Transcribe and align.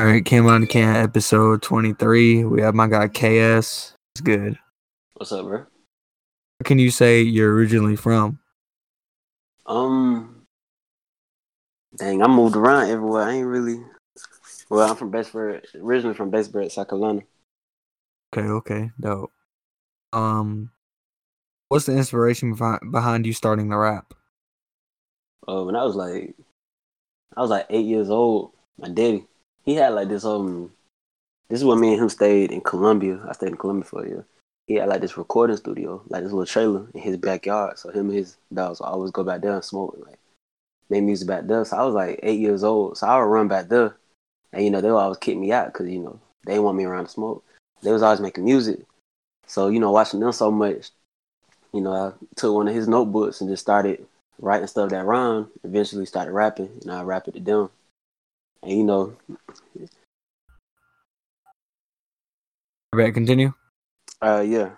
All 0.00 0.06
right, 0.06 0.24
came 0.24 0.46
on 0.46 0.66
can 0.66 0.96
episode 0.96 1.60
23. 1.60 2.44
We 2.44 2.62
have 2.62 2.74
my 2.74 2.86
guy 2.86 3.06
KS. 3.06 3.92
It's 4.14 4.22
good. 4.22 4.58
What's 5.12 5.30
up, 5.30 5.44
bro? 5.44 5.58
Where 5.58 5.66
can 6.64 6.78
you 6.78 6.90
say 6.90 7.20
you're 7.20 7.52
originally 7.52 7.96
from? 7.96 8.38
Um, 9.66 10.46
dang, 11.98 12.22
I 12.22 12.28
moved 12.28 12.56
around 12.56 12.88
everywhere. 12.88 13.24
I 13.24 13.32
ain't 13.32 13.46
really. 13.46 13.84
Well, 14.70 14.88
I'm 14.88 14.96
from 14.96 15.10
Bedford, 15.10 15.66
originally 15.74 16.16
from 16.16 16.30
Bedford, 16.30 16.72
South 16.72 16.88
Carolina. 16.88 17.20
Okay, 18.34 18.48
okay, 18.48 18.90
dope. 18.98 19.30
Um, 20.14 20.70
what's 21.68 21.84
the 21.84 21.94
inspiration 21.94 22.54
behind, 22.54 22.90
behind 22.90 23.26
you 23.26 23.34
starting 23.34 23.68
the 23.68 23.76
rap? 23.76 24.14
Uh, 25.46 25.62
when 25.64 25.76
I 25.76 25.84
was 25.84 25.94
like, 25.94 26.34
I 27.36 27.42
was 27.42 27.50
like 27.50 27.66
eight 27.68 27.84
years 27.84 28.08
old. 28.08 28.52
My 28.78 28.88
daddy, 28.88 29.26
he 29.64 29.74
had 29.74 29.94
like 29.94 30.08
this 30.08 30.24
um, 30.24 30.72
this 31.48 31.60
is 31.60 31.64
when 31.64 31.80
me 31.80 31.92
and 31.94 32.02
him 32.02 32.08
stayed 32.08 32.52
in 32.52 32.60
Columbia. 32.60 33.20
I 33.28 33.32
stayed 33.32 33.48
in 33.48 33.56
Columbia 33.56 33.84
for 33.84 34.04
a 34.04 34.08
year. 34.08 34.26
He 34.66 34.74
had 34.74 34.88
like 34.88 35.00
this 35.00 35.16
recording 35.16 35.56
studio, 35.56 36.00
like 36.08 36.22
this 36.22 36.32
little 36.32 36.46
trailer 36.46 36.86
in 36.94 37.00
his 37.00 37.16
backyard. 37.16 37.76
So 37.76 37.90
him 37.90 38.08
and 38.08 38.18
his 38.18 38.36
dogs 38.54 38.80
always 38.80 39.10
go 39.10 39.24
back 39.24 39.40
there 39.40 39.54
and 39.54 39.64
smoke, 39.64 39.96
like 40.06 40.18
make 40.88 41.02
music 41.02 41.26
back 41.26 41.46
there. 41.46 41.64
So 41.64 41.76
I 41.76 41.84
was 41.84 41.94
like 41.94 42.20
eight 42.22 42.38
years 42.38 42.62
old. 42.62 42.98
So 42.98 43.06
I 43.06 43.16
would 43.18 43.24
run 43.24 43.48
back 43.48 43.68
there, 43.68 43.96
and 44.52 44.64
you 44.64 44.70
know 44.70 44.80
they 44.80 44.90
would 44.90 44.98
always 44.98 45.18
kick 45.18 45.36
me 45.36 45.50
out 45.52 45.72
because 45.72 45.88
you 45.88 45.98
know 45.98 46.20
they 46.46 46.58
want 46.58 46.78
me 46.78 46.84
around 46.84 47.06
to 47.06 47.10
smoke. 47.10 47.44
They 47.82 47.90
was 47.92 48.02
always 48.02 48.20
making 48.20 48.44
music. 48.44 48.80
So 49.46 49.68
you 49.68 49.80
know 49.80 49.90
watching 49.90 50.20
them 50.20 50.32
so 50.32 50.52
much, 50.52 50.90
you 51.72 51.80
know 51.80 51.92
I 51.92 52.12
took 52.36 52.54
one 52.54 52.68
of 52.68 52.74
his 52.74 52.86
notebooks 52.86 53.40
and 53.40 53.50
just 53.50 53.62
started 53.62 54.06
writing 54.38 54.68
stuff 54.68 54.90
that 54.90 55.04
rhymed. 55.04 55.48
Eventually 55.64 56.06
started 56.06 56.30
rapping, 56.30 56.70
and 56.82 56.92
I 56.92 57.02
rapped 57.02 57.26
it 57.26 57.34
to 57.34 57.40
them. 57.40 57.70
And 58.62 58.72
you 58.72 58.84
know, 58.84 59.16
right, 62.92 63.12
continue. 63.14 63.52
uh, 64.22 64.40
yeah. 64.46 64.76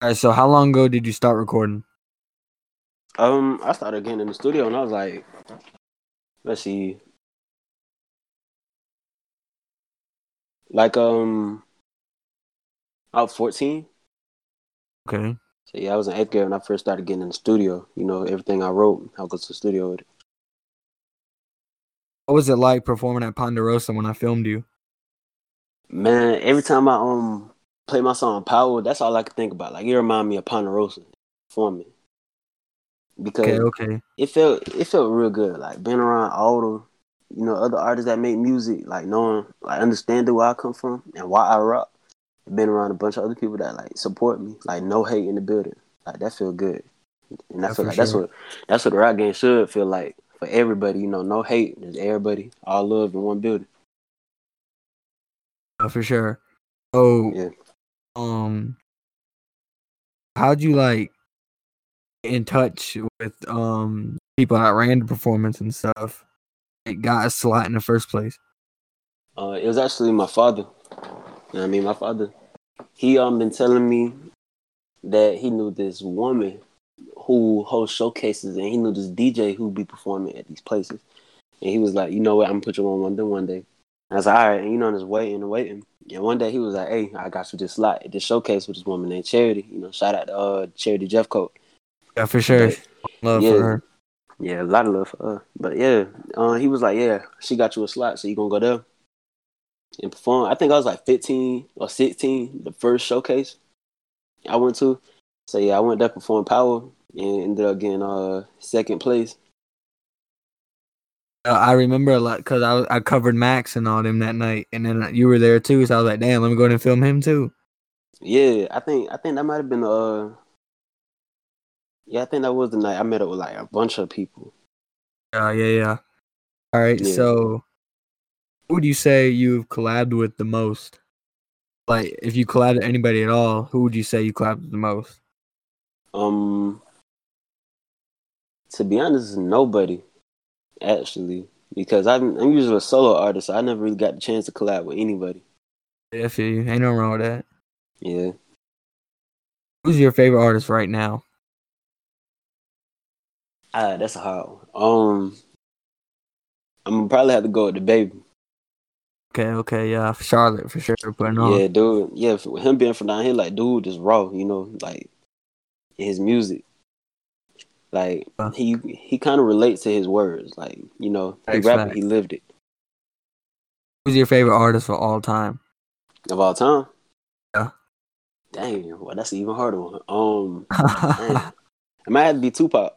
All 0.00 0.08
right, 0.10 0.16
so 0.16 0.30
how 0.32 0.46
long 0.48 0.70
ago 0.70 0.86
did 0.88 1.06
you 1.06 1.12
start 1.12 1.36
recording? 1.36 1.82
Um, 3.18 3.60
I 3.62 3.72
started 3.72 4.04
getting 4.04 4.20
in 4.20 4.26
the 4.28 4.34
studio 4.34 4.66
and 4.66 4.76
I 4.76 4.82
was 4.82 4.90
like, 4.92 5.24
let's 6.44 6.62
see, 6.62 6.98
like 10.70 10.96
um, 10.96 11.62
I 13.14 13.22
was 13.22 13.34
fourteen. 13.34 13.86
Okay. 15.08 15.36
So 15.74 15.80
yeah, 15.80 15.92
I 15.92 15.96
was 15.96 16.06
in 16.06 16.14
eighth 16.14 16.30
grade 16.30 16.44
when 16.44 16.52
I 16.52 16.60
first 16.60 16.84
started 16.84 17.04
getting 17.04 17.22
in 17.22 17.28
the 17.28 17.34
studio. 17.34 17.88
You 17.96 18.04
know, 18.04 18.22
everything 18.22 18.62
I 18.62 18.68
wrote, 18.68 19.10
I 19.18 19.26
go 19.26 19.36
to 19.36 19.48
the 19.48 19.54
studio 19.54 19.90
with 19.90 20.02
it. 20.02 20.06
What 22.26 22.34
was 22.34 22.50
it 22.50 22.56
like 22.56 22.84
performing 22.84 23.22
at 23.22 23.34
Ponderosa 23.34 23.94
when 23.94 24.04
I 24.04 24.12
filmed 24.12 24.46
you? 24.46 24.64
Man, 25.88 26.40
every 26.42 26.62
time 26.62 26.88
I 26.88 26.96
um 26.96 27.52
play 27.86 28.00
my 28.02 28.12
song 28.12 28.44
Power, 28.44 28.82
that's 28.82 29.00
all 29.00 29.16
I 29.16 29.22
could 29.22 29.34
think 29.36 29.52
about. 29.52 29.72
Like 29.72 29.86
it 29.86 29.96
reminded 29.96 30.28
me 30.30 30.36
of 30.36 30.44
Ponderosa 30.44 31.02
performing. 31.48 31.92
Because 33.22 33.60
Okay, 33.60 33.88
okay. 33.88 34.00
it 34.18 34.28
felt 34.30 34.68
it 34.68 34.86
felt 34.86 35.12
real 35.12 35.30
good. 35.30 35.58
Like 35.60 35.82
being 35.82 35.98
around 35.98 36.32
all 36.32 36.60
the 36.62 37.36
you 37.40 37.46
know 37.46 37.56
other 37.56 37.78
artists 37.78 38.06
that 38.06 38.20
make 38.20 38.38
music, 38.38 38.86
like 38.86 39.06
knowing 39.06 39.46
like 39.62 39.80
understanding 39.80 40.34
where 40.34 40.48
I 40.48 40.54
come 40.54 40.74
from 40.74 41.04
and 41.16 41.30
why 41.30 41.48
I 41.48 41.58
rock. 41.60 41.93
Been 42.48 42.68
around 42.68 42.90
a 42.90 42.94
bunch 42.94 43.16
of 43.16 43.24
other 43.24 43.34
people 43.34 43.56
that 43.56 43.74
like 43.74 43.96
support 43.96 44.40
me, 44.40 44.54
like 44.64 44.82
no 44.82 45.02
hate 45.04 45.26
in 45.26 45.34
the 45.34 45.40
building. 45.40 45.76
Like 46.06 46.18
that 46.18 46.34
feel 46.34 46.52
good, 46.52 46.84
and 47.50 47.64
I 47.64 47.68
Yeah, 47.68 47.74
feel 47.74 47.86
like 47.86 47.96
that's 47.96 48.12
what 48.12 48.30
that's 48.68 48.84
what 48.84 48.90
the 48.90 48.98
rock 48.98 49.16
game 49.16 49.32
should 49.32 49.70
feel 49.70 49.86
like 49.86 50.16
for 50.38 50.46
everybody. 50.48 51.00
You 51.00 51.06
know, 51.06 51.22
no 51.22 51.42
hate, 51.42 51.80
just 51.80 51.98
everybody, 51.98 52.50
all 52.62 52.86
love 52.86 53.14
in 53.14 53.22
one 53.22 53.40
building. 53.40 53.66
Uh, 55.80 55.88
for 55.88 56.02
sure. 56.02 56.40
Oh, 56.92 57.32
Yeah. 57.34 57.48
um, 58.14 58.76
how'd 60.36 60.60
you 60.60 60.74
like 60.76 61.12
in 62.22 62.44
touch 62.44 62.96
with 63.20 63.48
um 63.48 64.18
people 64.36 64.58
that 64.58 64.70
ran 64.70 65.00
the 65.00 65.04
performance 65.06 65.60
and 65.60 65.74
stuff? 65.74 66.24
It 66.84 67.00
got 67.00 67.26
a 67.26 67.30
slot 67.30 67.66
in 67.66 67.72
the 67.72 67.80
first 67.80 68.10
place. 68.10 68.38
Uh, 69.36 69.58
it 69.60 69.66
was 69.66 69.78
actually 69.78 70.12
my 70.12 70.26
father. 70.26 70.66
You 71.54 71.60
know 71.60 71.66
what 71.66 71.68
I 71.68 71.70
mean, 71.70 71.84
my 71.84 71.94
father, 71.94 72.30
he 72.94 73.16
um 73.16 73.38
been 73.38 73.52
telling 73.52 73.88
me 73.88 74.12
that 75.04 75.38
he 75.38 75.50
knew 75.50 75.70
this 75.70 76.02
woman 76.02 76.58
who 77.16 77.62
hosts 77.62 77.96
showcases, 77.96 78.56
and 78.56 78.66
he 78.66 78.76
knew 78.76 78.92
this 78.92 79.06
DJ 79.06 79.54
who 79.54 79.70
be 79.70 79.84
performing 79.84 80.36
at 80.36 80.48
these 80.48 80.60
places. 80.60 80.98
And 81.60 81.70
he 81.70 81.78
was 81.78 81.94
like, 81.94 82.12
you 82.12 82.18
know 82.18 82.34
what, 82.34 82.46
I'm 82.46 82.54
gonna 82.54 82.62
put 82.62 82.76
you 82.76 82.88
on 82.88 83.02
one 83.02 83.14
them 83.14 83.30
one 83.30 83.46
day. 83.46 83.58
And 83.58 83.64
I 84.10 84.14
was 84.16 84.26
like, 84.26 84.36
all 84.36 84.48
right, 84.48 84.62
and 84.62 84.72
you 84.72 84.78
know, 84.78 84.90
just 84.90 85.06
waiting 85.06 85.42
and 85.42 85.48
waiting. 85.48 85.84
And 86.10 86.24
one 86.24 86.38
day 86.38 86.50
he 86.50 86.58
was 86.58 86.74
like, 86.74 86.88
hey, 86.88 87.12
I 87.16 87.28
got 87.28 87.52
you 87.52 87.56
this 87.56 87.74
slot 87.74 88.02
at 88.04 88.10
this 88.10 88.24
showcase 88.24 88.66
with 88.66 88.76
this 88.76 88.84
woman 88.84 89.08
named 89.08 89.24
Charity. 89.24 89.64
You 89.70 89.78
know, 89.78 89.92
shout 89.92 90.16
out 90.16 90.26
to 90.26 90.36
uh 90.36 90.66
Charity 90.74 91.06
Jeffcoat. 91.06 91.50
Yeah, 92.16 92.26
for 92.26 92.42
sure. 92.42 92.66
But- 92.66 92.88
Love 93.22 93.42
yeah. 93.44 93.52
for 93.52 93.62
her. 93.62 93.82
Yeah, 94.40 94.62
a 94.62 94.64
lot 94.64 94.88
of 94.88 94.94
love 94.94 95.08
for 95.08 95.16
her. 95.18 95.44
But 95.56 95.76
yeah, 95.76 96.06
uh, 96.36 96.54
he 96.54 96.66
was 96.66 96.82
like, 96.82 96.98
yeah, 96.98 97.22
she 97.38 97.54
got 97.54 97.76
you 97.76 97.84
a 97.84 97.88
slot, 97.88 98.18
so 98.18 98.26
you 98.26 98.34
gonna 98.34 98.50
go 98.50 98.58
there 98.58 98.84
and 100.02 100.12
perform. 100.12 100.50
I 100.50 100.54
think 100.54 100.72
I 100.72 100.76
was 100.76 100.86
like 100.86 101.06
15 101.06 101.66
or 101.76 101.88
16, 101.88 102.64
the 102.64 102.72
first 102.72 103.06
showcase 103.06 103.56
I 104.48 104.56
went 104.56 104.76
to. 104.76 105.00
So 105.48 105.58
yeah, 105.58 105.76
I 105.76 105.80
went 105.80 105.98
there 106.00 106.08
perform 106.08 106.44
power 106.44 106.82
and 107.16 107.42
ended 107.42 107.66
up 107.66 107.78
getting 107.78 108.02
uh 108.02 108.44
second 108.58 109.00
place. 109.00 109.36
Uh, 111.46 111.50
I 111.52 111.72
remember 111.72 112.12
a 112.12 112.20
lot 112.20 112.38
because 112.38 112.62
I 112.62 112.86
I 112.94 113.00
covered 113.00 113.34
Max 113.34 113.76
and 113.76 113.86
all 113.86 114.02
them 114.02 114.20
that 114.20 114.34
night, 114.34 114.66
and 114.72 114.86
then 114.86 115.14
you 115.14 115.28
were 115.28 115.38
there 115.38 115.60
too. 115.60 115.84
So 115.86 115.94
I 115.94 116.02
was 116.02 116.10
like, 116.10 116.20
damn, 116.20 116.42
let 116.42 116.48
me 116.50 116.56
go 116.56 116.62
ahead 116.62 116.72
and 116.72 116.82
film 116.82 117.02
him 117.02 117.20
too. 117.20 117.52
Yeah, 118.20 118.66
I 118.70 118.80
think 118.80 119.10
I 119.12 119.16
think 119.18 119.36
that 119.36 119.44
might 119.44 119.56
have 119.58 119.68
been 119.68 119.84
uh 119.84 120.34
yeah, 122.06 122.22
I 122.22 122.24
think 122.26 122.42
that 122.42 122.52
was 122.52 122.70
the 122.70 122.78
night 122.78 122.98
I 122.98 123.02
met 123.02 123.22
up 123.22 123.28
with 123.28 123.38
like 123.38 123.56
a 123.56 123.66
bunch 123.66 123.98
of 123.98 124.08
people. 124.10 124.54
Uh, 125.34 125.50
yeah, 125.50 125.66
yeah. 125.66 125.96
All 126.72 126.80
right, 126.80 126.98
Yeah. 126.98 127.06
so 127.06 127.64
who 128.68 128.74
would 128.74 128.84
you 128.84 128.94
say 128.94 129.28
you've 129.28 129.68
collabed 129.68 130.16
with 130.16 130.36
the 130.36 130.44
most? 130.44 131.00
Like, 131.86 132.18
if 132.22 132.34
you 132.34 132.46
collabed 132.46 132.76
with 132.76 132.84
anybody 132.84 133.22
at 133.22 133.28
all, 133.28 133.64
who 133.64 133.82
would 133.82 133.94
you 133.94 134.02
say 134.02 134.22
you 134.22 134.32
collabed 134.32 134.62
with 134.62 134.70
the 134.70 134.78
most? 134.78 135.20
Um 136.12 136.80
to 138.70 138.84
be 138.84 138.98
honest, 139.00 139.36
nobody 139.36 140.02
actually 140.82 141.48
because 141.74 142.06
I'm 142.06 142.36
I'm 142.38 142.52
usually 142.52 142.76
a 142.76 142.80
solo 142.80 143.16
artist, 143.16 143.48
so 143.48 143.54
I 143.54 143.60
never 143.60 143.82
really 143.82 143.96
got 143.96 144.14
the 144.14 144.20
chance 144.20 144.46
to 144.46 144.52
collab 144.52 144.84
with 144.84 144.98
anybody. 144.98 145.42
Yeah, 146.12 146.26
I 146.26 146.28
feel 146.28 146.46
you. 146.46 146.70
Ain't 146.70 146.80
no 146.80 146.92
wrong 146.92 147.12
with 147.12 147.20
that. 147.22 147.44
Yeah. 148.00 148.32
Who's 149.82 149.98
your 149.98 150.12
favorite 150.12 150.42
artist 150.42 150.68
right 150.68 150.88
now? 150.88 151.24
Ah, 153.74 153.96
that's 153.96 154.16
a 154.16 154.20
hard 154.20 154.48
one. 154.48 154.66
Um, 154.74 155.36
I'm 156.86 156.94
gonna 156.94 157.08
probably 157.08 157.34
have 157.34 157.42
to 157.42 157.48
go 157.48 157.66
with 157.66 157.76
DaBaby. 157.76 158.23
Okay, 159.36 159.48
okay, 159.50 159.90
yeah, 159.90 160.12
Charlotte 160.12 160.70
for 160.70 160.78
sure. 160.78 160.94
Putting 161.16 161.38
on. 161.38 161.58
Yeah, 161.60 161.66
dude. 161.66 162.10
Yeah, 162.14 162.36
with 162.46 162.62
him 162.62 162.76
being 162.76 162.92
from 162.92 163.08
down 163.08 163.24
here, 163.24 163.34
like, 163.34 163.56
dude, 163.56 163.86
is 163.88 163.98
raw. 163.98 164.30
You 164.30 164.44
know, 164.44 164.70
like 164.80 165.10
his 165.98 166.20
music. 166.20 166.64
Like 167.90 168.28
Uh. 168.38 168.50
he 168.50 168.76
he 168.84 169.18
kind 169.18 169.40
of 169.40 169.46
relates 169.46 169.82
to 169.82 169.90
his 169.92 170.06
words. 170.06 170.56
Like 170.56 170.78
you 171.00 171.10
know, 171.10 171.38
he 171.46 171.52
Facts, 171.52 171.66
rapped, 171.66 171.80
it, 171.80 171.84
facts. 171.86 171.96
he 171.96 172.02
lived 172.02 172.32
it. 172.32 172.42
Who's 174.04 174.14
your 174.16 174.26
favorite 174.26 174.54
artist 174.56 174.88
of 174.88 174.96
all 174.96 175.20
time? 175.20 175.58
Of 176.30 176.38
all 176.38 176.54
time. 176.54 176.86
Yeah. 177.56 177.70
Dang, 178.52 178.98
well, 179.00 179.14
that's 179.16 179.32
an 179.32 179.38
even 179.38 179.54
harder 179.54 179.80
one. 179.80 180.00
Um, 180.08 180.66
it 182.06 182.10
might 182.10 182.24
have 182.24 182.36
to 182.36 182.40
be 182.40 182.50
Tupac. 182.52 182.92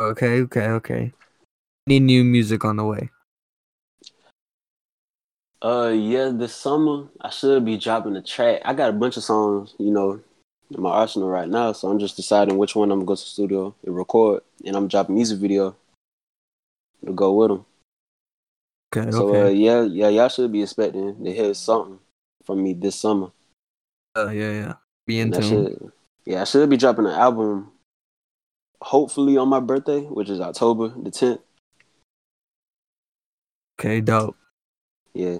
okay, 0.00 0.40
okay, 0.42 0.68
okay. 0.68 1.12
Need 1.86 2.00
new 2.00 2.24
music 2.24 2.64
on 2.64 2.76
the 2.76 2.84
way. 2.84 3.10
Uh, 5.60 5.92
yeah, 5.94 6.30
this 6.32 6.54
summer 6.54 7.08
I 7.20 7.30
should 7.30 7.64
be 7.64 7.76
dropping 7.76 8.16
a 8.16 8.22
track. 8.22 8.62
I 8.64 8.74
got 8.74 8.90
a 8.90 8.92
bunch 8.92 9.16
of 9.16 9.24
songs, 9.24 9.74
you 9.78 9.90
know, 9.90 10.20
in 10.70 10.82
my 10.82 10.90
arsenal 10.90 11.28
right 11.28 11.48
now, 11.48 11.72
so 11.72 11.88
I'm 11.88 11.98
just 11.98 12.16
deciding 12.16 12.58
which 12.58 12.76
one 12.76 12.92
I'm 12.92 12.98
gonna 12.98 13.06
go 13.06 13.16
to 13.16 13.22
the 13.22 13.28
studio 13.28 13.74
and 13.84 13.96
record, 13.96 14.42
and 14.64 14.76
I'm 14.76 14.86
dropping 14.86 15.16
music 15.16 15.38
video 15.38 15.74
to 17.04 17.12
go 17.12 17.32
with 17.32 17.50
them. 17.50 17.66
Okay, 18.94 19.10
So, 19.10 19.46
uh, 19.46 19.48
yeah, 19.48 19.82
yeah, 19.82 20.08
y'all 20.08 20.28
should 20.28 20.52
be 20.52 20.62
expecting 20.62 21.22
to 21.24 21.32
hear 21.32 21.52
something 21.54 21.98
from 22.44 22.62
me 22.62 22.72
this 22.72 22.96
summer. 22.96 23.32
Uh, 24.16 24.30
yeah, 24.30 24.50
yeah. 24.50 24.74
Be 25.06 25.20
And 25.20 25.34
into 25.34 25.48
should, 25.48 25.92
yeah, 26.24 26.42
I 26.42 26.44
should 26.44 26.70
be 26.70 26.76
dropping 26.76 27.06
an 27.06 27.12
album, 27.12 27.72
hopefully 28.80 29.36
on 29.36 29.48
my 29.48 29.60
birthday, 29.60 30.00
which 30.00 30.30
is 30.30 30.40
October 30.40 30.88
the 30.88 31.10
10th. 31.10 31.40
Okay, 33.78 34.00
dope. 34.00 34.36
Yeah. 35.14 35.38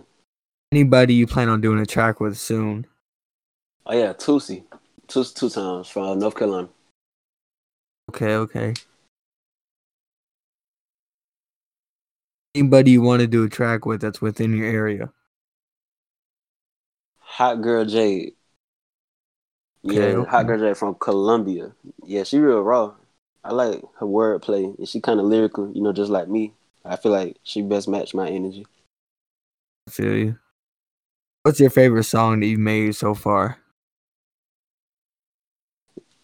Anybody 0.70 1.15
you 1.15 1.26
plan 1.26 1.49
on 1.49 1.62
doing 1.62 1.79
a 1.79 1.87
track 1.87 2.20
with 2.20 2.37
soon? 2.37 2.87
Oh 3.87 3.94
yeah, 3.94 4.12
Tusi, 4.12 4.65
two 5.06 5.25
two 5.25 5.49
times 5.49 5.88
from 5.88 6.19
North 6.19 6.37
Carolina. 6.37 6.69
Okay, 8.11 8.35
okay. 8.35 8.75
Anybody 12.55 12.91
you 12.91 13.00
want 13.03 13.20
to 13.20 13.26
do 13.26 13.44
a 13.44 13.49
track 13.49 13.87
with 13.87 14.03
that's 14.03 14.20
within 14.20 14.55
your 14.55 14.67
area? 14.67 15.12
Hot 17.21 17.62
Girl 17.62 17.85
Jade. 17.87 18.35
Yeah, 19.82 20.00
Okay, 20.03 20.14
okay. 20.17 20.31
Hot 20.31 20.47
Girl 20.47 20.59
Jade 20.59 20.76
from 20.76 20.97
Columbia. 20.97 21.73
Yeah, 22.05 22.25
she 22.25 22.38
real 22.38 22.61
raw. 22.62 22.94
I 23.44 23.53
like 23.53 23.81
her 24.00 24.06
wordplay, 24.06 24.76
and 24.76 24.88
she 24.88 25.00
kind 25.00 25.21
of 25.21 25.26
lyrical. 25.26 25.71
You 25.73 25.81
know, 25.82 25.93
just 25.93 26.11
like 26.11 26.29
me. 26.29 26.53
I 26.85 26.97
feel 26.97 27.12
like 27.12 27.37
she 27.43 27.62
best 27.62 27.88
match 27.88 28.12
my 28.14 28.29
energy. 28.29 28.67
I 29.87 29.91
feel 29.91 30.17
you. 30.17 30.38
What's 31.49 31.61
your 31.61 31.71
favorite 31.71 32.05
song 32.05 32.41
that 32.41 32.47
you've 32.47 32.61
made 32.61 32.95
so 32.95 33.15
far? 33.15 33.56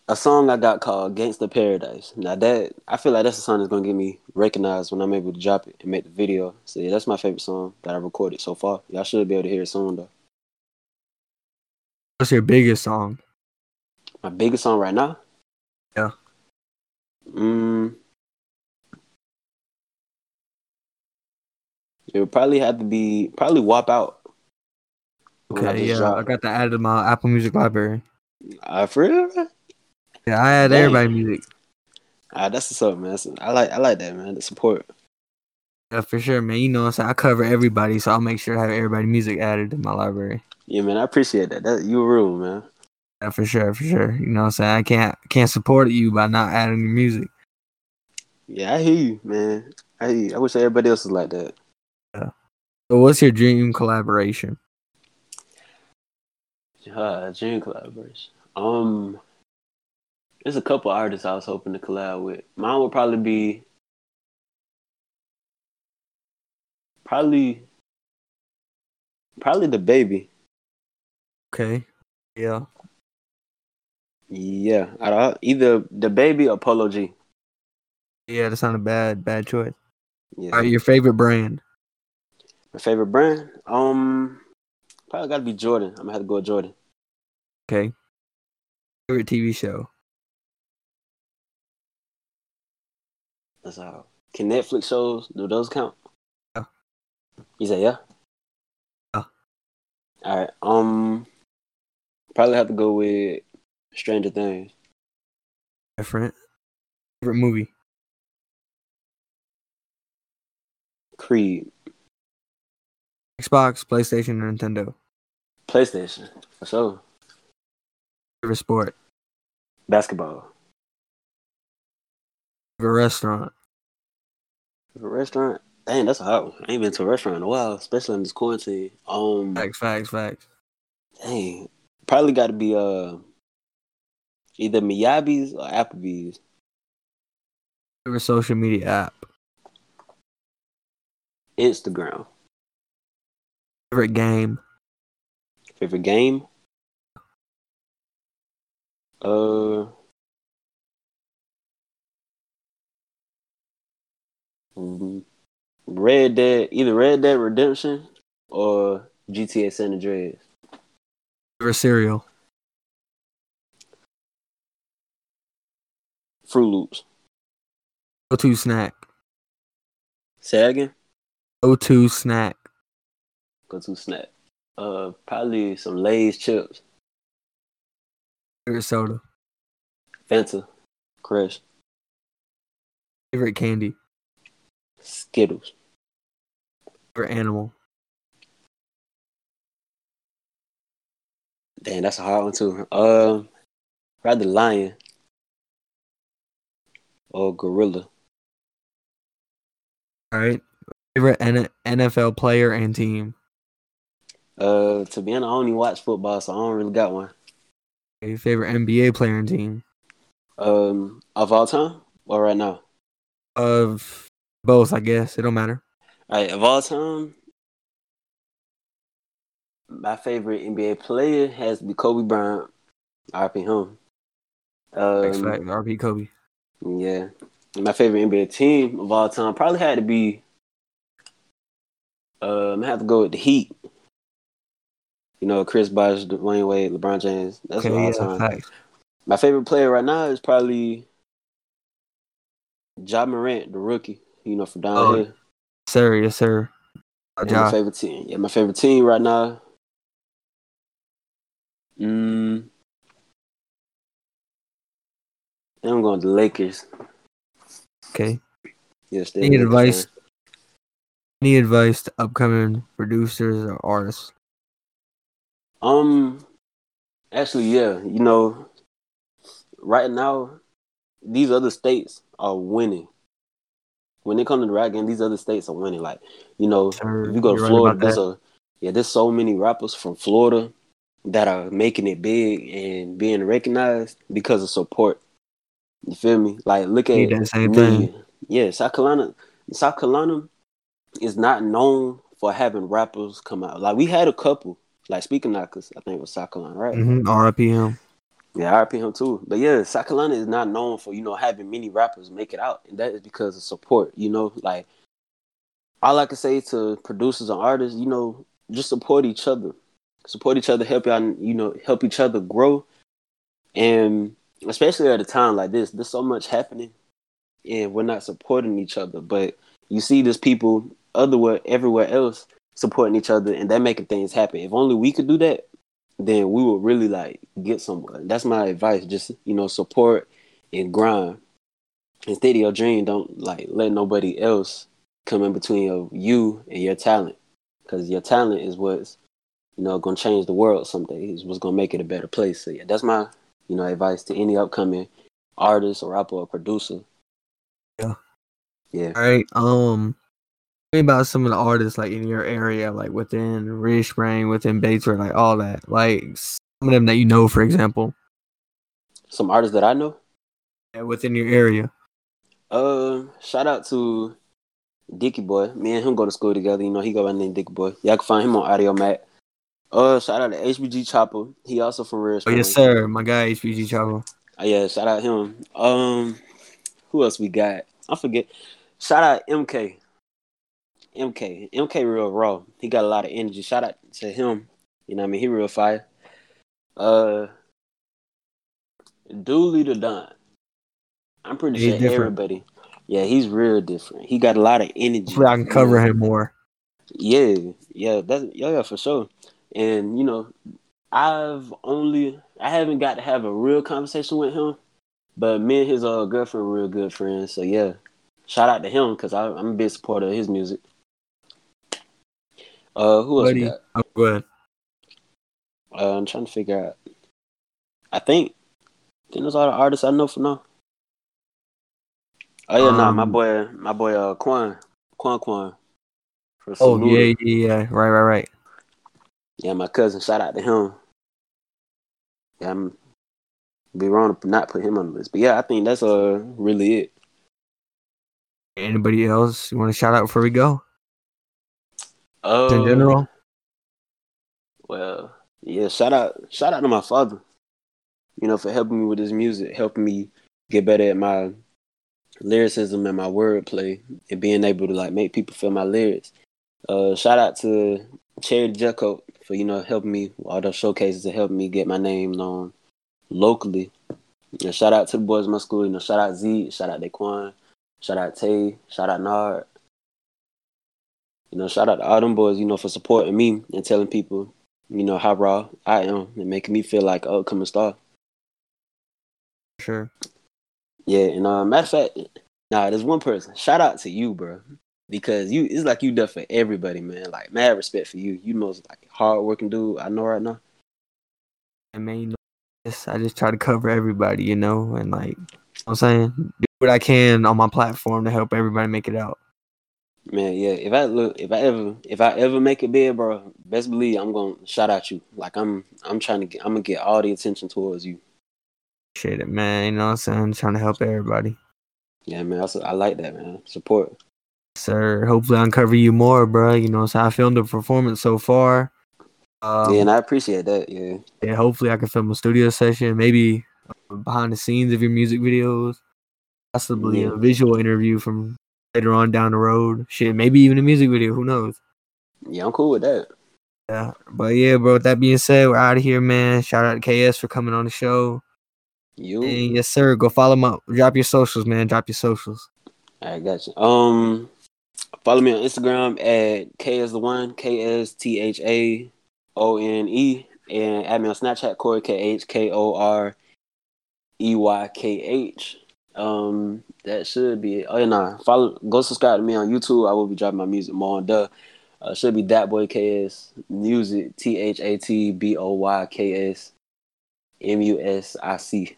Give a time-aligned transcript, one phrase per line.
[0.07, 3.61] A song I got called "Gangsta Paradise." Now that I feel like that's a song
[3.61, 6.55] that's gonna get me recognized when I'm able to drop it and make the video.
[6.67, 8.83] So yeah, that's my favorite song that I recorded so far.
[8.91, 10.11] Y'all should be able to hear it soon though.
[12.19, 13.19] What's your biggest song?
[14.23, 15.17] My biggest song right now.
[15.97, 16.11] Yeah.
[17.33, 17.95] Mm.
[22.13, 24.21] It would probably have to be probably "Wop Out."
[25.51, 26.19] I Okay, yeah, dropped.
[26.19, 28.03] I got that added to my Apple Music library.
[28.63, 29.31] Uh, for real?
[30.27, 30.73] Yeah, I Dang.
[30.73, 31.45] everybody music.
[32.33, 33.11] Ah, that's what's up, man.
[33.11, 34.35] That's- I like I like that, man.
[34.35, 34.87] The support.
[35.93, 36.59] Yeah, for sure, man.
[36.59, 37.11] You know what I'm saying?
[37.11, 40.43] I cover everybody, so I'll make sure to have everybody music added to my library.
[40.67, 40.97] Yeah, man.
[40.97, 41.63] I appreciate that.
[41.63, 42.63] That you a real man.
[43.23, 44.13] Yeah, for sure, for sure.
[44.13, 44.71] You know what I'm saying?
[44.71, 47.29] I can't can't support you by not adding your music.
[48.49, 49.73] Yeah, I hear you, man.
[50.01, 50.35] I hear you.
[50.35, 51.55] I wish everybody else was like that.
[52.91, 54.59] So what's your dream collaboration?
[56.93, 58.33] Uh, dream collaboration.
[58.57, 59.21] Um,
[60.43, 62.43] there's a couple artists I was hoping to collab with.
[62.57, 63.63] Mine would probably be
[67.05, 67.63] probably
[69.41, 70.29] probably DaBaby.
[71.55, 71.85] Okay.
[72.37, 72.67] Yeah.
[74.29, 77.13] Yeah, of- either DaBaby or Polo G.
[78.27, 79.73] Yeah, that's not a bad bad choice.
[80.37, 80.51] Yeah.
[80.53, 81.61] All right, your favorite brand?
[82.73, 84.41] My favorite brand, um,
[85.15, 85.91] probably got to be Jordan.
[85.91, 86.75] I'm gonna have to go with Jordan.
[87.71, 87.93] Okay.
[89.09, 89.89] Favorite TV show?
[93.63, 94.09] That's all.
[94.33, 95.95] Can Netflix shows do those count?
[96.57, 96.65] Yeah.
[97.61, 97.99] You say yeah.
[99.15, 99.23] Yeah.
[100.25, 100.51] All right.
[100.63, 101.27] Um,
[102.35, 103.43] probably have to go with
[103.95, 104.73] Stranger Things.
[105.97, 106.35] Different.
[107.23, 107.69] Favorite movie?
[111.17, 111.71] Creed,
[113.41, 114.95] Xbox, PlayStation, Nintendo?
[115.75, 116.29] PlayStation
[116.59, 117.01] for sure.
[118.43, 118.97] Favorite sport?
[119.89, 120.47] Basketball.
[122.79, 123.53] Favorite restaurant?
[124.93, 126.65] For restaurant, dang, that's a hot one.
[126.69, 128.93] I ain't been to a restaurant in a while, especially in this quarantine.
[129.09, 130.47] Um, Facts, facts, facts.
[131.21, 131.69] dang,
[132.07, 133.17] probably got to be uh
[134.57, 136.39] either Miyabi's or Applebee's.
[138.07, 139.15] Favorite social media app?
[141.59, 142.27] Instagram.
[143.91, 144.61] Favorite game?
[145.85, 146.47] Favorite game?
[149.21, 149.85] Uh,
[155.87, 158.09] Red Dead, either Red Dead Redemption
[158.49, 160.39] or GTA San Andreas.
[161.61, 162.25] Favorite cereal?
[166.49, 167.05] Froot Loops.
[168.31, 168.95] Go to snack?
[170.41, 170.95] Say again.
[171.63, 172.57] Go to snack?
[173.69, 174.34] Go to snack.
[174.79, 176.83] Uh, probably some Lay's chips,
[178.67, 179.21] Favorite soda?
[180.29, 180.67] Fanta,
[181.23, 181.61] Crush,
[183.33, 183.95] Favorite candy?
[185.01, 185.73] Skittles.
[187.15, 187.73] Favorite animal?
[191.83, 192.87] Damn, that's a hard one too.
[192.91, 193.49] Um,
[194.25, 194.97] rather lion
[197.31, 198.09] or gorilla.
[200.33, 200.61] All right.
[201.17, 203.35] Favorite N- NFL player and team?
[204.59, 207.31] Uh, to be honest, I only watch football, so I don't really got one.
[208.23, 209.83] Your favorite NBA player and team?
[210.57, 212.81] Um, of all time or right now?
[213.57, 214.29] Of
[214.63, 215.37] both, I guess.
[215.39, 215.83] It don't matter.
[216.31, 217.35] All right, of all time,
[219.89, 222.71] my favorite NBA player has to be Kobe Bryant.
[223.33, 223.99] RP him.
[224.93, 225.67] Facts, Um.
[225.69, 226.29] RP Kobe.
[226.85, 227.29] yeah.
[227.77, 230.43] My favorite NBA team of all time probably had to be.
[232.41, 233.73] Um, I have to go with the Heat.
[235.45, 237.61] You know, Chris Bosh, Dwyane Wade, LeBron James.
[237.69, 238.63] That's Okay, all yeah, time.
[239.27, 241.07] My favorite player right now is probably
[243.05, 244.23] Ja Morant, the rookie.
[244.45, 245.35] You know, from down Oh, here.
[245.87, 246.71] Sir, yes, sir.
[247.37, 248.25] My favorite team.
[248.27, 249.61] Yeah, my favorite team right now.
[252.01, 252.71] Mm,
[255.83, 256.87] I'm going to the Lakers.
[258.13, 258.41] Okay.
[259.11, 260.07] Yes, Any advice?
[261.43, 264.33] Any advice to upcoming producers or artists?
[265.85, 266.45] Um,
[267.31, 267.99] actually, yeah.
[267.99, 268.69] You know,
[269.79, 270.61] right now,
[271.23, 273.09] these other states are winning.
[274.25, 276.01] when it comes to the rap game, these other states are winning.
[276.01, 276.19] Like,
[276.59, 278.39] you know, if you go to Florida, there's a
[278.81, 280.73] yeah, there's so many rappers from Florida
[281.27, 285.21] that are making it big and being recognized because of support.
[286.07, 286.59] You feel me?
[286.65, 287.77] Like, look at that same me.
[287.77, 288.15] thing.
[288.49, 289.35] Yeah, South Carolina.
[289.73, 290.49] South Carolina
[291.21, 293.81] is not known for having rappers come out.
[293.81, 294.79] Like, we had a couple.
[295.09, 296.95] Like, speaking knockers, I think it was Carolina, right?
[296.95, 297.99] hmm RIPM.
[298.57, 299.43] Yeah, RP him too.
[299.47, 302.83] But yeah, Carolina is not known for, you know, having many rappers make it out.
[302.89, 304.13] And that is because of support.
[304.17, 304.87] You know, like
[306.03, 309.73] all I can say to producers and artists, you know, just support each other.
[310.27, 312.85] Support each other, help y'all, you know, help each other grow.
[313.75, 316.93] And especially at a time like this, there's so much happening
[317.69, 319.21] and we're not supporting each other.
[319.21, 319.59] But
[319.89, 324.61] you see there's people otherwhere everywhere else supporting each other and they're making things happen.
[324.61, 325.69] If only we could do that,
[326.19, 328.21] then we would really like get somewhere.
[328.23, 329.05] That's my advice.
[329.05, 330.29] Just you know, support
[330.73, 331.39] and grind.
[332.27, 334.87] Instead of your dream, don't like let nobody else
[335.27, 337.37] come in between of you and your talent,
[337.83, 339.19] because your talent is what's
[339.77, 341.27] you know gonna change the world someday.
[341.27, 342.65] Is what's gonna make it a better place.
[342.65, 343.27] So yeah, that's my
[343.69, 345.09] you know advice to any upcoming
[345.59, 347.01] artist or rapper or producer.
[347.99, 348.15] Yeah.
[348.91, 349.13] Yeah.
[349.17, 349.47] All right.
[349.53, 349.63] Um,
[349.93, 350.15] tell me
[351.01, 355.19] about some of the artists like in your area, like within Ridge Spring, within Batesburg,
[355.19, 355.89] like all that.
[355.89, 358.15] Like some of them that you know, for example,
[359.29, 360.17] Some artists that I know.
[360.95, 361.91] yeah, within your area.
[362.71, 364.37] Uh, shout out to
[365.17, 365.73] Dicky Boy.
[365.75, 366.83] Me and him go to school together.
[366.83, 367.93] You know, he go by the name Dicky Boy.
[368.03, 369.19] Y'all can find him on Audiomack.
[369.93, 371.47] Uh, shout out to HBG Chopper.
[371.65, 373.07] He also from Red Oh yes, sir.
[373.07, 374.27] My guy HBG Chavo.
[374.59, 375.57] Uh, yeah, shout out him.
[375.75, 376.37] Um,
[377.11, 377.85] who else we got?
[378.09, 378.47] I forget.
[378.99, 379.97] Shout out MK.
[381.17, 381.71] MK.
[381.73, 382.63] MK real raw.
[382.81, 383.63] He got a lot of energy.
[383.63, 384.69] Shout out to him.
[385.07, 385.41] You know what I mean?
[385.41, 386.07] He real fire.
[386.97, 387.47] Uh,
[389.43, 390.33] Dooley the Don.
[391.45, 392.21] I'm pretty He's sure different.
[392.21, 392.65] everybody.
[393.07, 394.27] Yeah, he's real different.
[394.27, 395.35] He got a lot of energy.
[395.35, 396.55] Hopefully, I can cover him more.
[397.13, 397.55] Yeah,
[397.93, 399.29] yeah, that's yeah, yeah, for sure.
[399.75, 400.49] And you know,
[401.13, 404.77] I've only I haven't got to have a real conversation with him,
[405.37, 407.53] but me and his uh girlfriend real good friends.
[407.53, 407.95] So yeah,
[408.47, 410.81] shout out to him because I'm a big supporter of his music.
[412.97, 414.45] Uh, who else Buddy, oh, go ahead.
[415.93, 416.97] Uh, I'm trying to figure out.
[418.13, 418.55] I think,
[419.29, 420.63] I think those are the artists I know for now.
[422.69, 424.79] Oh yeah, nah, my Um, boy, my boy, uh, Quan,
[425.19, 425.75] Quan Quan.
[426.81, 427.77] Oh yeah, yeah, yeah.
[427.91, 428.49] Right, right, right.
[429.59, 430.21] Yeah, my cousin.
[430.21, 430.95] Shout out to him.
[432.61, 432.97] Yeah, I'm
[433.97, 436.41] be wrong to not put him on the list, but yeah, I think that's uh
[436.57, 437.13] really it.
[438.77, 440.83] Anybody else you want to shout out before we go?
[442.45, 443.29] Uh, In general,
[444.87, 447.41] well, yeah, shout out, shout out to my father.
[448.41, 450.29] You know, for helping me with this music, helping me
[450.71, 451.53] get better at my
[452.41, 456.33] lyricism and my wordplay, and being able to like make people feel my lyrics.
[456.89, 458.01] Uh, shout out to
[458.43, 461.87] Charity Jacko for you know helping me with all those showcases to help me get
[461.87, 462.73] my name known
[463.31, 463.91] locally.
[464.63, 465.87] And shout out to the boys in my school.
[465.87, 467.55] You know, shout out Z, shout out Daquan,
[468.01, 469.65] shout out Tay, shout out Nard.
[471.55, 472.59] You know, shout out to all them boys.
[472.59, 474.53] You know, for supporting me and telling people,
[474.91, 477.95] you know, how raw I am and making me feel like an upcoming star.
[479.81, 480.11] sure.
[481.07, 482.19] Yeah, and uh, matter of fact,
[482.73, 483.55] nah, there's one person.
[483.55, 484.63] Shout out to you, bro,
[485.09, 487.31] because you it's like you done for everybody, man.
[487.31, 488.41] Like mad respect for you.
[488.43, 490.59] You most like hard working dude I know right now.
[491.95, 492.35] I mean, you know,
[492.85, 495.47] just- I just try to cover everybody, you know, and like, you know
[495.85, 499.15] what I'm saying, do what I can on my platform to help everybody make it
[499.15, 499.39] out.
[500.33, 500.71] Man, yeah.
[500.71, 504.19] If I look, if I ever, if I ever make it big, bro, best believe
[504.19, 505.21] I'm gonna shout out you.
[505.37, 508.19] Like I'm, I'm trying to get, I'm gonna get all the attention towards you.
[509.15, 509.85] Appreciate it, man.
[509.85, 510.53] You know what I'm saying?
[510.55, 511.57] trying to help everybody.
[512.25, 512.61] Yeah, man.
[512.61, 513.61] Also, I like that, man.
[513.67, 514.17] Support.
[514.77, 516.75] Sir, hopefully I uncover you more, bro.
[516.75, 518.91] You know, so I filmed the performance so far.
[519.63, 520.89] Um, yeah, and I appreciate that.
[520.89, 523.65] Yeah, yeah, hopefully I can film a studio session, maybe
[524.11, 525.97] uh, behind the scenes of your music videos,
[526.73, 527.33] possibly Yeah.
[527.35, 528.57] a visual interview from
[528.95, 530.07] later on down the road.
[530.09, 531.35] Shit, maybe even a music video.
[531.35, 531.81] Who knows?
[532.49, 533.29] yeah, I'm cool with that.
[533.89, 534.95] Yeah, but yeah, bro.
[534.95, 536.63] With that being said, we're out of here, man.
[536.63, 538.43] Shout out to KS for coming on the show.
[539.17, 540.17] You, And yes, sir.
[540.17, 540.83] Go follow him up.
[540.93, 541.87] Drop your socials, man.
[541.87, 542.71] Drop your socials.
[543.21, 543.77] I got you.
[543.77, 544.51] Um,
[545.23, 549.11] follow me on Instagram at K as the one K S T H A
[549.57, 553.37] O N E, and add me on Snapchat Corey K H K O R
[554.41, 555.79] E Y K H.
[556.15, 557.87] Um, that should be it.
[557.89, 558.39] Oh yeah, nah.
[558.39, 560.09] Follow, go subscribe to me on YouTube.
[560.09, 561.51] I will be dropping my music more on the.
[562.01, 566.51] Uh, should be that boy KS music T H A T B O Y K
[566.51, 566.73] S
[567.63, 568.97] M U S I C.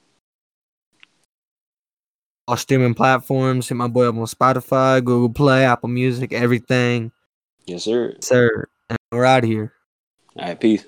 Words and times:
all 2.48 2.56
streaming 2.56 2.94
platforms. 2.94 3.68
Hit 3.68 3.74
my 3.74 3.88
boy 3.88 4.08
up 4.08 4.16
on 4.16 4.22
Spotify, 4.22 5.02
Google 5.04 5.30
Play, 5.30 5.64
Apple 5.64 5.88
Music, 5.88 6.32
everything. 6.32 7.12
Yes, 7.66 7.84
sir. 7.84 8.16
Sir, 8.20 8.68
and 8.88 8.98
we're 9.10 9.24
out 9.24 9.44
of 9.44 9.50
here. 9.50 9.72
All 10.36 10.46
right, 10.46 10.60
peace. 10.60 10.84